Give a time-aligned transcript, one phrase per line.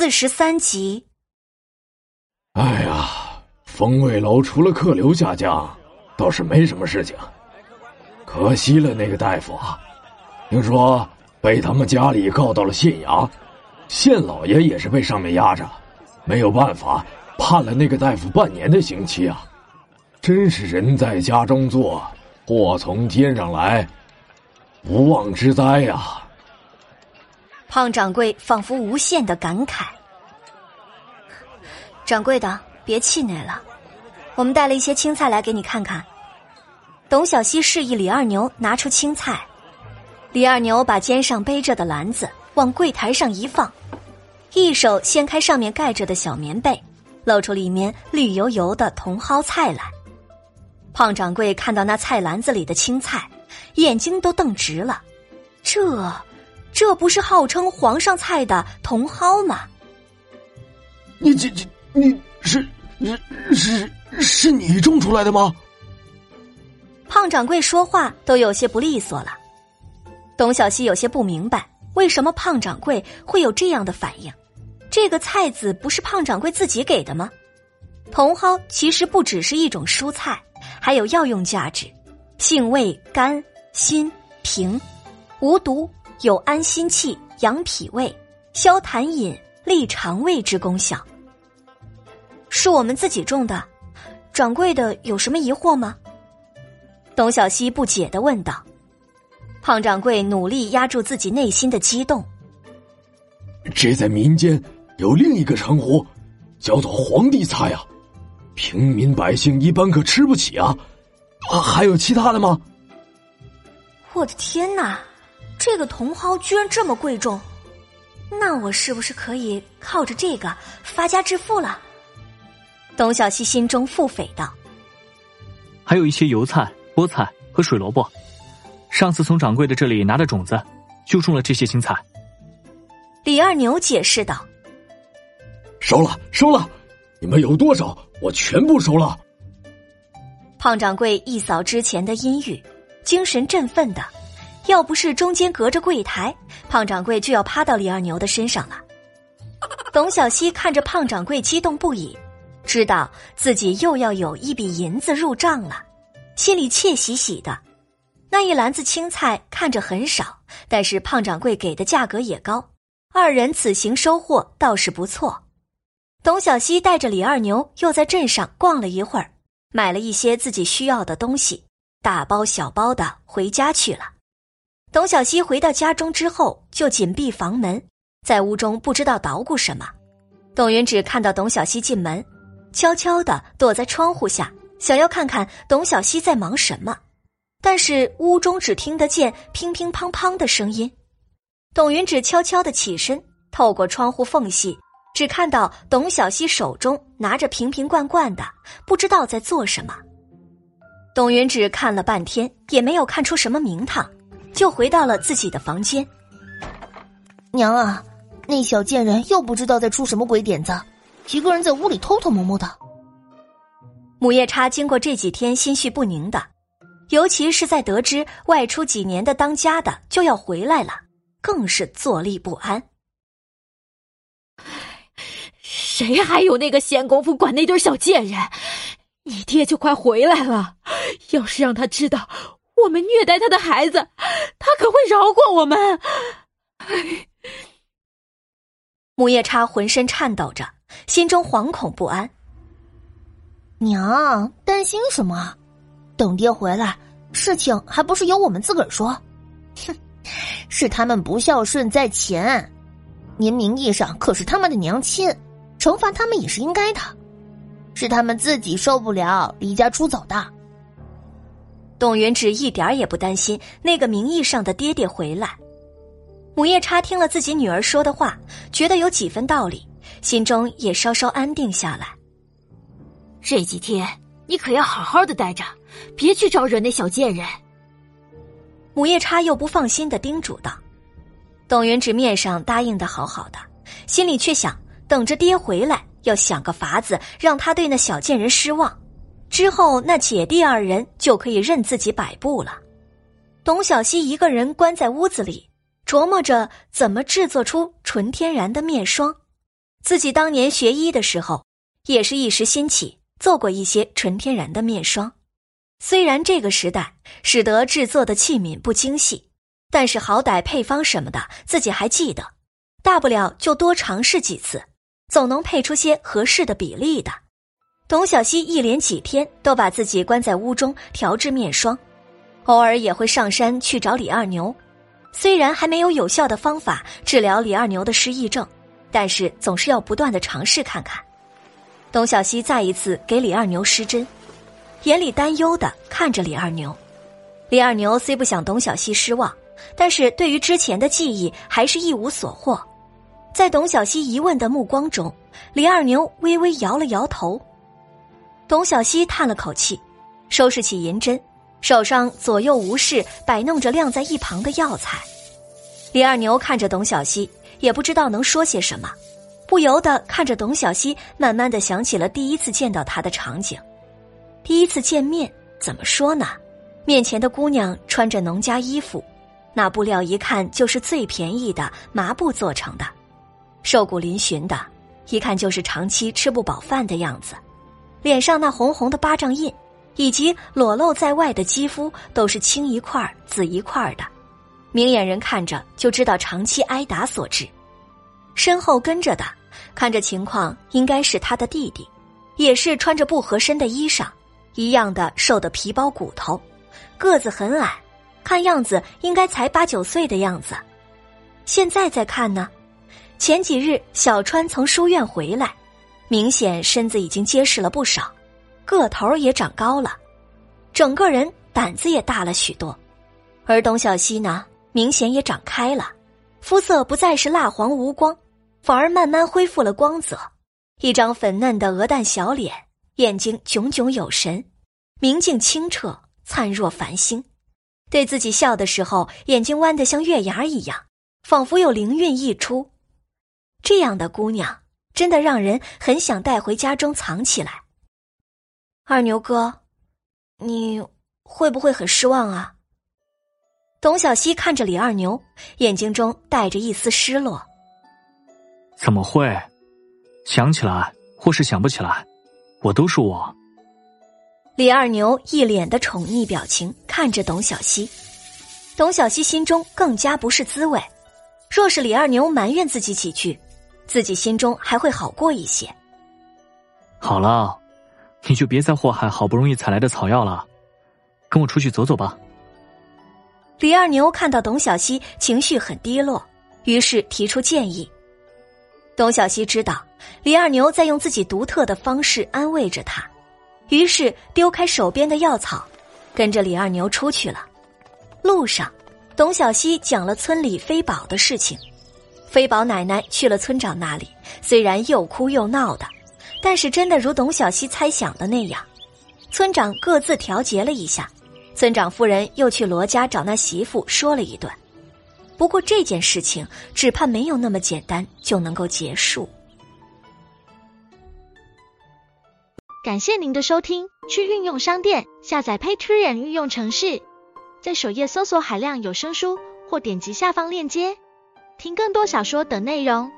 [0.00, 1.04] 四十三集。
[2.54, 3.06] 哎呀，
[3.66, 5.70] 风味楼除了客流下降，
[6.16, 7.14] 倒是没什么事情。
[8.24, 9.78] 可惜了那个大夫啊，
[10.48, 11.06] 听说
[11.42, 13.28] 被他们家里告到了县衙，
[13.88, 15.68] 县老爷也是被上面压着，
[16.24, 17.04] 没有办法，
[17.36, 19.44] 判了那个大夫半年的刑期啊！
[20.22, 22.02] 真是人在家中坐，
[22.46, 23.86] 祸从天上来，
[24.82, 26.19] 无妄之灾呀！
[27.70, 29.84] 胖掌柜仿佛无限的感慨。
[32.04, 33.62] 掌柜的，别气馁了，
[34.34, 36.04] 我们带了一些青菜来给你看看。
[37.08, 39.40] 董小希示意李二牛拿出青菜，
[40.32, 43.72] 李二牛把肩上背着的篮子往柜台上一放，
[44.54, 46.82] 一手掀开上面盖着的小棉被，
[47.22, 49.84] 露出里面绿油油的茼蒿菜来。
[50.92, 53.30] 胖掌柜看到那菜篮子里的青菜，
[53.74, 55.00] 眼睛都瞪直了，
[55.62, 56.12] 这。
[56.72, 59.60] 这不是号称皇上菜的茼蒿吗？
[61.18, 62.66] 你这这你是
[63.00, 63.20] 是
[63.52, 65.52] 是是你种出来的吗？
[67.08, 69.36] 胖掌柜说话都有些不利索了。
[70.36, 74.32] 董小希有些不明白，为什么胖掌柜会有这样的反应？
[74.90, 77.30] 这个菜籽不是胖掌柜自己给的吗？
[78.10, 80.40] 茼蒿其实不只是一种蔬菜，
[80.80, 81.86] 还有药用价值，
[82.38, 84.10] 性味甘辛
[84.42, 84.80] 平，
[85.40, 85.88] 无毒。
[86.22, 88.14] 有安心气、养脾胃、
[88.52, 90.98] 消痰饮、利肠胃之功效。
[92.50, 93.62] 是我们自己种的，
[94.32, 95.96] 掌柜的有什么疑惑吗？
[97.16, 98.62] 董小希不解的问道。
[99.62, 102.24] 胖掌柜努力压住自己内心的激动。
[103.74, 104.62] 这在民间
[104.98, 106.04] 有另一个称呼，
[106.58, 107.84] 叫做皇帝菜啊，
[108.54, 110.76] 平民百姓一般可吃不起啊。
[111.50, 112.58] 啊，还有其他的吗？
[114.12, 114.98] 我的天哪！
[115.60, 117.38] 这个茼蒿居然这么贵重，
[118.30, 121.78] 那我是不是可以靠着这个发家致富了？
[122.96, 124.50] 董小希心中腹诽道。
[125.84, 128.10] 还有一些油菜、菠菜和水萝卜，
[128.88, 130.58] 上次从掌柜的这里拿的种子，
[131.06, 131.94] 就种了这些青菜。
[133.22, 134.42] 李二牛解释道
[135.78, 136.66] ：“收了，收了，
[137.20, 139.14] 你们有多少，我全部收了。”
[140.58, 142.62] 胖掌柜一扫之前的阴郁，
[143.04, 144.02] 精神振奋的。
[144.66, 146.34] 要不是中间隔着柜台，
[146.68, 148.80] 胖掌柜就要趴到李二牛的身上了。
[149.92, 152.16] 董小希看着胖掌柜激动不已，
[152.64, 155.82] 知道自己又要有一笔银子入账了，
[156.36, 157.58] 心里窃喜喜的。
[158.30, 160.38] 那一篮子青菜看着很少，
[160.68, 162.70] 但是胖掌柜给的价格也高，
[163.12, 165.42] 二人此行收获倒是不错。
[166.22, 169.32] 董小希带着李二牛又在镇上逛了一会儿，
[169.72, 171.64] 买了一些自己需要的东西，
[172.02, 174.04] 大包小包的回家去了。
[174.92, 177.80] 董小希回到家中之后，就紧闭房门，
[178.26, 179.88] 在屋中不知道捣鼓什么。
[180.52, 182.24] 董云只看到董小希进门，
[182.72, 186.98] 悄悄的躲在窗户下，想要看看董小希在忙什么，
[187.62, 190.90] 但是屋中只听得见乒乒乓乓的声音。
[191.72, 194.76] 董云只悄悄的起身，透过窗户缝隙，
[195.14, 198.42] 只看到董小希手中拿着瓶瓶罐罐的，
[198.88, 199.94] 不知道在做什么。
[201.14, 204.04] 董云只看了半天，也没有看出什么名堂。
[204.52, 206.06] 就回到了自己的房间。
[207.52, 208.04] 娘啊，
[208.46, 210.72] 那小贱人又不知道在出什么鬼点子，
[211.30, 212.68] 一个人在屋里偷偷摸摸的。
[214.18, 216.42] 母夜叉经过这几天心绪不宁的，
[217.08, 220.92] 尤其是在得知外出几年的当家的就要回来了，
[221.40, 222.82] 更是坐立不安。
[225.62, 228.38] 谁还有那个闲工夫管那堆小贱人？
[229.22, 230.76] 你爹就快回来了，
[231.30, 232.28] 要是让他知道。
[232.82, 234.06] 我们虐待他的孩子，
[234.58, 236.00] 他可会饶过我们。
[239.14, 240.66] 母夜叉浑身颤抖着，
[241.06, 242.28] 心中惶恐不安。
[243.78, 245.54] 娘，担心什么？
[246.16, 246.96] 等爹回来，
[247.32, 249.08] 事情还不是由我们自个儿说。
[249.86, 249.94] 哼，
[250.68, 252.70] 是他们不孝顺在前，
[253.36, 255.30] 您名义上可是他们的娘亲，
[255.78, 257.00] 惩罚他们也是应该的。
[257.94, 260.46] 是他们自己受不了，离家出走的。
[262.00, 265.54] 董元直一点也不担心那个名义上的爹爹回来。
[266.56, 268.36] 母夜叉听了自己女儿说的话，
[268.72, 269.86] 觉得有几分道理，
[270.22, 272.08] 心中也稍稍安定下来。
[273.42, 274.08] 这几天
[274.46, 275.62] 你可要好好的待着，
[276.16, 277.46] 别去招惹那小贱人。
[278.94, 280.72] 母夜叉又不放心的叮嘱道。
[281.68, 283.58] 董元直面上答应的好好的，
[284.06, 284.74] 心里却想
[285.06, 288.98] 等着爹回来，要想个法子让他对那小贱人失望。
[289.50, 292.78] 之后，那姐弟二人就可以任自己摆布了。
[293.64, 295.68] 董小希一个人关在屋子里，
[296.06, 299.34] 琢磨着怎么制作出纯天然的面霜。
[300.02, 301.64] 自己当年学医的时候，
[302.06, 305.32] 也是一时兴起做过一些纯天然的面霜。
[305.98, 309.50] 虽然这个时代使得制作的器皿不精细，
[309.90, 312.42] 但是好歹配方什么的自己还记得，
[313.02, 314.82] 大不了就多尝试几次，
[315.28, 317.30] 总能配出些合适的比例的。
[318.10, 321.96] 董小希一连几天都把自己关在屋中调制面霜，
[322.64, 324.74] 偶尔也会上山去找李二牛。
[325.30, 328.66] 虽然还没有有效的方法治疗李二牛的失忆症，
[329.12, 331.22] 但是总是要不断的尝试看看。
[332.10, 334.26] 董小希再一次给李二牛施针，
[335.04, 336.92] 眼里担忧的看着李二牛。
[337.68, 339.54] 李二牛虽不想董小希失望，
[339.94, 342.76] 但是对于之前的记忆还是一无所获。
[343.54, 345.32] 在董小希疑问的目光中，
[345.72, 347.60] 李二牛微微摇了摇头。
[348.70, 350.00] 董小希叹了口气，
[350.48, 351.38] 收拾起银针。
[351.80, 355.18] 手上左右无事摆弄着晾在一旁的药材，
[356.12, 357.50] 李二牛看着董小希，
[357.80, 359.10] 也不知道能说些什么，
[359.66, 363.76] 不由得看着董小希，慢慢的想起了第一次见到他的场景。
[364.62, 366.50] 第一次见面怎么说呢？
[367.04, 369.24] 面前的姑娘穿着农家衣服，
[369.74, 373.04] 那布料一看就是最便宜的麻布做成的，
[373.82, 374.78] 瘦骨嶙峋的，
[375.28, 377.56] 一看就是长期吃不饱饭的样子，
[378.22, 379.72] 脸上那红红的巴掌印。
[380.16, 384.24] 以及裸露在外的肌肤都是青一块紫一块的，
[384.92, 387.66] 明眼人看着就知道长期挨打所致。
[388.54, 389.44] 身后跟着的，
[389.94, 392.06] 看着情况应该是他的弟弟，
[392.56, 394.26] 也是穿着不合身的衣裳，
[394.74, 396.60] 一样的瘦的皮包骨头，
[397.16, 397.96] 个子很矮，
[398.44, 400.74] 看样子应该才八九岁的样子。
[401.64, 402.68] 现在再看呢，
[403.38, 405.72] 前几日小川从书院回来，
[406.30, 408.32] 明显身子已经结实了不少。
[408.84, 410.16] 个头也长高了，
[410.92, 412.96] 整个人胆子也大了许多，
[413.64, 416.12] 而董小希呢，明显也长开了，
[416.60, 418.36] 肤色不再是蜡黄无光，
[418.80, 420.38] 反而慢慢恢复了光泽，
[421.00, 422.72] 一张粉嫩的鹅蛋小脸，
[423.16, 424.64] 眼睛炯炯有神，
[425.20, 427.44] 明净清澈，灿若繁星，
[428.08, 430.96] 对自己笑的时候，眼睛弯得像月牙一样，
[431.42, 432.90] 仿佛有灵韵溢出。
[433.82, 434.79] 这样的姑娘，
[435.14, 437.72] 真的让人很想带回家中藏起来。
[439.04, 439.80] 二牛哥，
[440.58, 441.02] 你
[441.42, 442.74] 会不会很失望啊？
[444.00, 445.42] 董小希看着李二牛，
[445.78, 447.60] 眼睛中带着一丝失落。
[448.96, 449.54] 怎么会？
[450.46, 452.24] 想起来或是想不起来，
[452.82, 453.54] 我都是我。
[454.76, 458.08] 李二牛一脸的宠溺表情看着董小希，
[458.96, 460.98] 董小希心中更加不是滋味。
[461.70, 463.58] 若是李二牛埋怨自己几句，
[464.10, 465.88] 自己心中还会好过一些。
[467.20, 467.76] 好了。
[468.46, 470.66] 你就别再祸害好不容易采来的草药了，
[471.50, 472.38] 跟我出去走走吧。
[473.78, 476.42] 李二牛看到董小希情绪很低落，
[476.84, 478.10] 于是提出建议。
[479.14, 480.02] 董小希知道
[480.42, 483.22] 李二牛在用自己独特的方式安慰着他，
[483.90, 485.84] 于是丢开手边的药草，
[486.34, 487.66] 跟着李二牛出去了。
[488.42, 488.90] 路上，
[489.36, 491.78] 董小希讲了村里飞宝的事情。
[492.50, 494.26] 飞宝奶奶去了村长那里，
[494.60, 496.04] 虽然又哭又闹的。
[496.60, 498.84] 但是真的如董小希猜想的那样，
[499.52, 501.30] 村长各自调节了一下，
[501.76, 504.70] 村长夫人又去罗家找那媳妇说了一顿。
[505.56, 509.48] 不过这件事情只怕没有那么简单就能够结束。
[513.04, 517.22] 感谢您的收听，去运用商店下载 Patreon 运用城市，
[517.80, 519.56] 在首页搜索海量有声书，
[519.88, 521.16] 或点击下方链接
[521.80, 523.32] 听更多小说等内容。